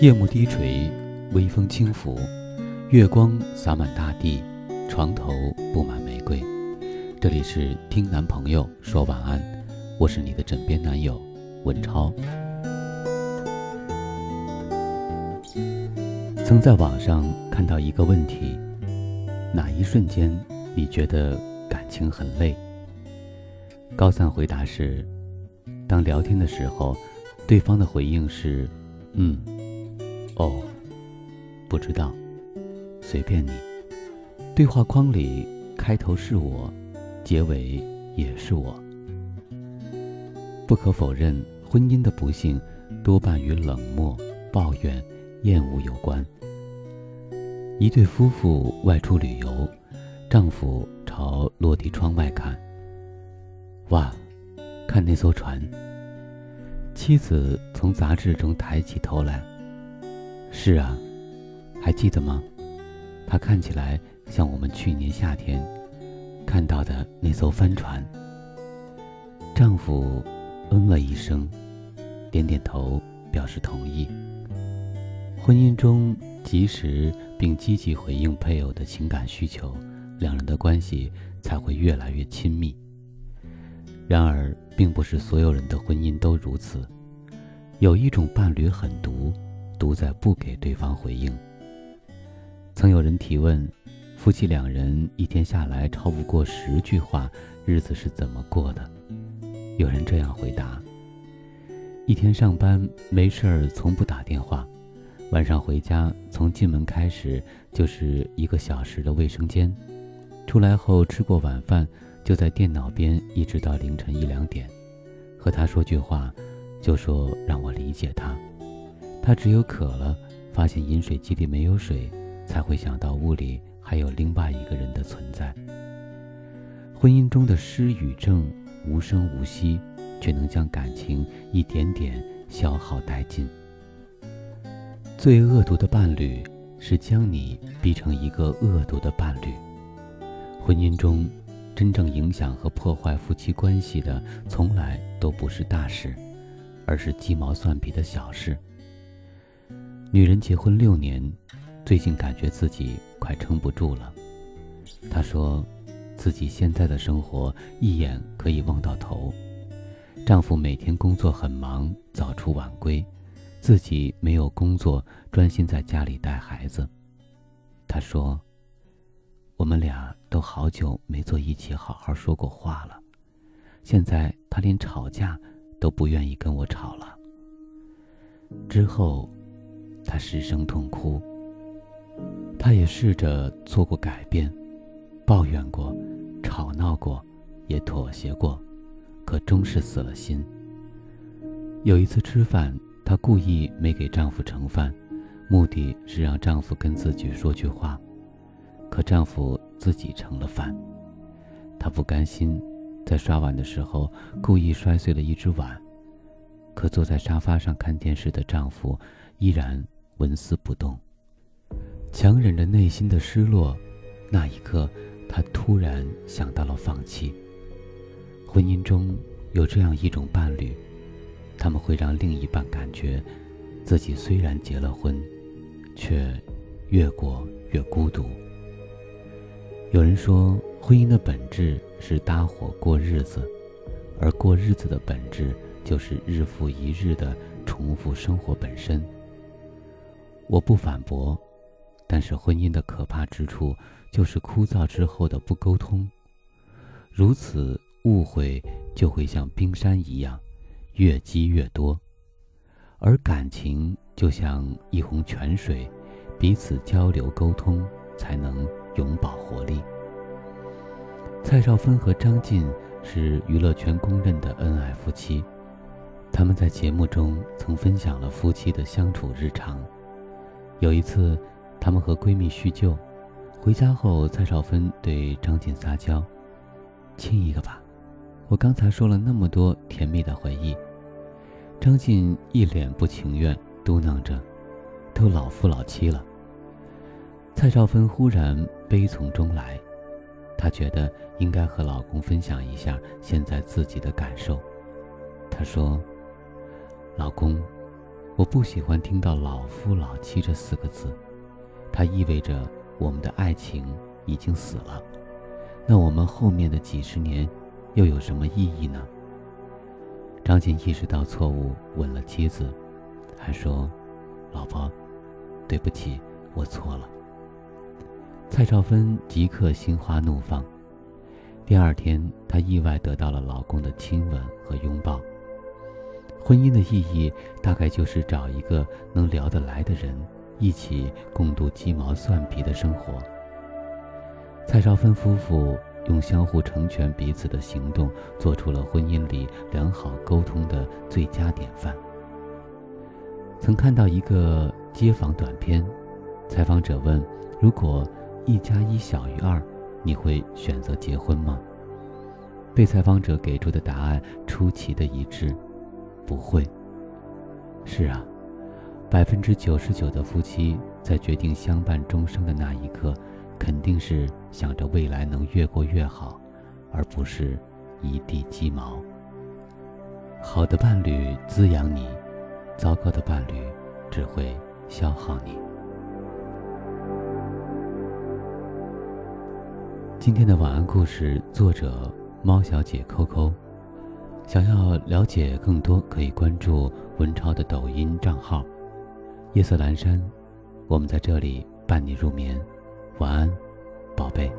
[0.00, 0.88] 夜幕低垂，
[1.32, 2.16] 微风轻拂，
[2.90, 4.40] 月光洒满大地，
[4.88, 5.32] 床头
[5.74, 6.40] 布满玫瑰。
[7.20, 9.42] 这里是听男朋友说晚安，
[9.98, 11.20] 我是你的枕边男友
[11.64, 12.14] 文超。
[16.44, 18.56] 曾在网上看到一个问题：
[19.52, 20.30] 哪一瞬间
[20.76, 21.36] 你觉得
[21.68, 22.54] 感情很累？
[23.96, 25.04] 高赞回答是：
[25.88, 26.96] 当聊天的时候，
[27.48, 28.68] 对方的回应是
[29.14, 29.36] “嗯，
[30.38, 30.62] 哦，
[31.68, 32.12] 不知道，
[33.00, 33.50] 随便你”。
[34.56, 36.72] 对话框里开头是我，
[37.22, 37.80] 结尾
[38.16, 38.74] 也是我。
[40.66, 42.60] 不可否认，婚姻的不幸
[43.04, 44.16] 多半与冷漠、
[44.52, 45.02] 抱怨、
[45.42, 46.24] 厌恶有关。
[47.78, 49.68] 一对夫妇外出旅游，
[50.28, 52.58] 丈夫朝落地窗外看。
[53.90, 54.12] 哇，
[54.86, 55.60] 看那艘船。
[56.94, 59.42] 妻子从杂志中抬起头来。
[60.50, 60.96] 是啊，
[61.82, 62.42] 还记得吗？
[63.26, 65.64] 它看起来像我们去年夏天
[66.46, 68.04] 看到的那艘帆船。
[69.54, 70.22] 丈夫
[70.70, 71.48] 嗯了一声，
[72.30, 74.08] 点点头表示同意。
[75.36, 77.12] 婚姻中及时。
[77.38, 79.72] 并积极回应配偶的情感需求，
[80.18, 81.08] 两人的关系
[81.40, 82.76] 才会越来越亲密。
[84.08, 86.80] 然而，并不是所有人的婚姻都如此。
[87.78, 89.32] 有一种伴侣很毒，
[89.78, 91.32] 都在不给对方回应。
[92.74, 93.66] 曾有人提问：
[94.16, 97.30] 夫妻两人一天下来超不过十句话，
[97.64, 98.90] 日子是怎么过的？
[99.78, 100.82] 有人这样回答：
[102.06, 104.66] 一天上班没事儿，从不打电话。
[105.30, 109.72] 晚上回家，从进门开始就是一个小时的卫生间，
[110.46, 111.86] 出来后吃过晚饭，
[112.24, 114.68] 就在电脑边一直到凌晨一两点。
[115.38, 116.34] 和他说句话，
[116.80, 118.34] 就说让我理解他。
[119.22, 120.16] 他只有渴了，
[120.52, 122.10] 发现饮水机里没有水，
[122.46, 125.54] 才会想到屋里还有另外一个人的存在。
[126.94, 128.50] 婚姻中的失与正，
[128.86, 129.78] 无声无息，
[130.20, 133.48] 却能将感情一点点消耗殆尽。
[135.16, 136.42] 最恶毒的伴侣
[136.78, 139.52] 是将你逼成一个恶毒的伴侣。
[140.60, 141.28] 婚姻中，
[141.74, 146.14] 真正影响和破坏夫妻关系的，从来都不是大事，
[146.86, 148.56] 而是鸡毛蒜皮的小事。
[150.10, 151.22] 女人结婚六年，
[151.84, 154.10] 最近感觉自己快撑不住了。
[155.10, 155.62] 她说，
[156.16, 159.30] 自己现在的生活一眼可以望到头，
[160.24, 163.04] 丈夫每天工作很忙，早出晚归。
[163.60, 166.88] 自己没有工作，专心在家里带孩子。
[167.86, 168.40] 他说
[169.58, 172.98] ：“我们俩都好久没坐一起好好说过话了，
[173.82, 175.38] 现在他连吵架
[175.78, 177.14] 都不愿意跟我吵了。”
[178.70, 179.28] 之后，
[180.08, 181.22] 他失声痛哭。
[182.58, 184.52] 他也试着做过改变，
[185.24, 185.94] 抱怨过，
[186.42, 187.24] 吵闹过，
[187.68, 188.60] 也妥协过，
[189.24, 190.44] 可终是死了心。
[191.84, 192.74] 有一次吃饭。
[193.04, 194.94] 她故意没给丈夫盛饭，
[195.48, 197.98] 目的是让丈夫跟自己说句话。
[198.90, 200.76] 可丈夫自己盛了饭，
[201.80, 202.62] 她不甘心，
[203.06, 205.80] 在刷碗的时候故意摔碎了一只碗。
[206.74, 208.98] 可坐在沙发上看电视的丈夫
[209.38, 209.82] 依然
[210.18, 210.98] 纹丝不动。
[212.12, 213.76] 强忍着内心的失落，
[214.30, 214.88] 那一刻，
[215.28, 217.34] 他突然想到了放弃。
[218.46, 219.16] 婚姻中
[219.52, 220.72] 有这样一种伴侣。
[221.56, 223.20] 他们会让另一半感觉，
[223.84, 225.20] 自己虽然结了婚，
[225.96, 226.32] 却
[226.90, 228.24] 越过越孤独。
[229.90, 233.42] 有人说，婚姻的本质是搭伙过日子，
[234.20, 235.52] 而过日子的本质
[235.84, 237.36] 就是日复一日的
[237.66, 239.02] 重复生活本身。
[240.48, 241.38] 我不反驳，
[242.06, 243.74] 但是婚姻的可怕之处
[244.10, 246.10] 就是枯燥之后的不沟通，
[247.12, 248.62] 如此误会
[248.96, 250.38] 就会像冰山一样。
[250.94, 251.96] 越积越多，
[252.98, 255.88] 而感情就像一泓泉水，
[256.40, 257.86] 彼此交流沟通
[258.16, 259.80] 才能永葆活力。
[261.44, 262.68] 蔡少芬和张晋
[263.04, 265.44] 是娱乐圈公认的恩爱夫妻，
[266.32, 269.80] 他们在节目中曾分享了夫妻的相处日常。
[270.80, 271.38] 有一次，
[271.80, 272.96] 她们和闺蜜叙旧，
[273.60, 276.24] 回家后，蔡少芬对张晋撒娇
[277.16, 277.82] ：“亲一个吧，
[278.46, 280.76] 我刚才说了那么多甜蜜的回忆。”
[281.80, 284.40] 张晋一脸不情愿，嘟囔着
[285.12, 286.24] ：“都老夫老妻了。”
[287.54, 288.56] 蔡少芬忽然
[288.88, 289.78] 悲从中来，
[290.56, 294.60] 她觉得应该和老公分享一下现在自己的感受。
[295.50, 296.00] 她说
[297.16, 297.60] ：“老公，
[298.38, 301.08] 我不喜欢听到“老夫老妻”这四个字，
[301.90, 302.62] 它意味着
[302.96, 303.84] 我们的爱情
[304.26, 305.02] 已经死了。
[305.88, 307.48] 那我们后面的几十年
[307.94, 309.04] 又有什么意义呢？
[310.44, 312.72] 张晋意识到错误，吻了妻子，
[313.36, 313.90] 还说
[314.54, 314.88] ：“老婆，
[315.66, 316.20] 对不起，
[316.54, 317.08] 我错了。”
[318.48, 320.64] 蔡少芬即刻心花怒放。
[321.66, 325.20] 第二天，她意外得到了老公的亲吻和拥抱。
[326.42, 327.32] 婚姻的意义
[327.62, 330.14] 大概就是找一个能聊得来的人，
[330.58, 333.14] 一起共度鸡毛蒜皮的生活。
[334.66, 341.94] 蔡少芬夫妇用相互成全彼此的行动，做出了婚姻里良好沟通的最佳典范。
[343.60, 345.84] 曾看到一个街访短片，
[346.48, 347.22] 采访者问
[347.60, 348.06] ：“如果
[348.46, 349.62] 一加一小于二？”
[350.04, 351.58] 你会选择结婚吗？
[352.72, 355.54] 被采访者给出的答案出奇的一致，
[356.28, 356.62] 不会。
[357.86, 358.22] 是啊，
[359.08, 363.14] 百分之九十九的夫妻在决定相伴终生的那一刻，
[363.58, 366.38] 肯定是想着未来能越过越好，
[366.92, 367.58] 而不是
[368.02, 369.02] 一地鸡毛。
[370.42, 372.06] 好的伴侣滋养你，
[372.76, 373.54] 糟糕的伴侣
[374.10, 374.54] 只会
[374.86, 375.56] 消耗你。
[380.18, 383.50] 今天的晚安故事作者猫小姐扣扣，
[384.48, 388.64] 想要了解更多，可以关注文超的抖音账号
[389.52, 390.18] “夜色阑珊”，
[390.88, 392.58] 我们在这里伴你入眠，
[393.18, 393.50] 晚安，
[394.16, 394.50] 宝贝。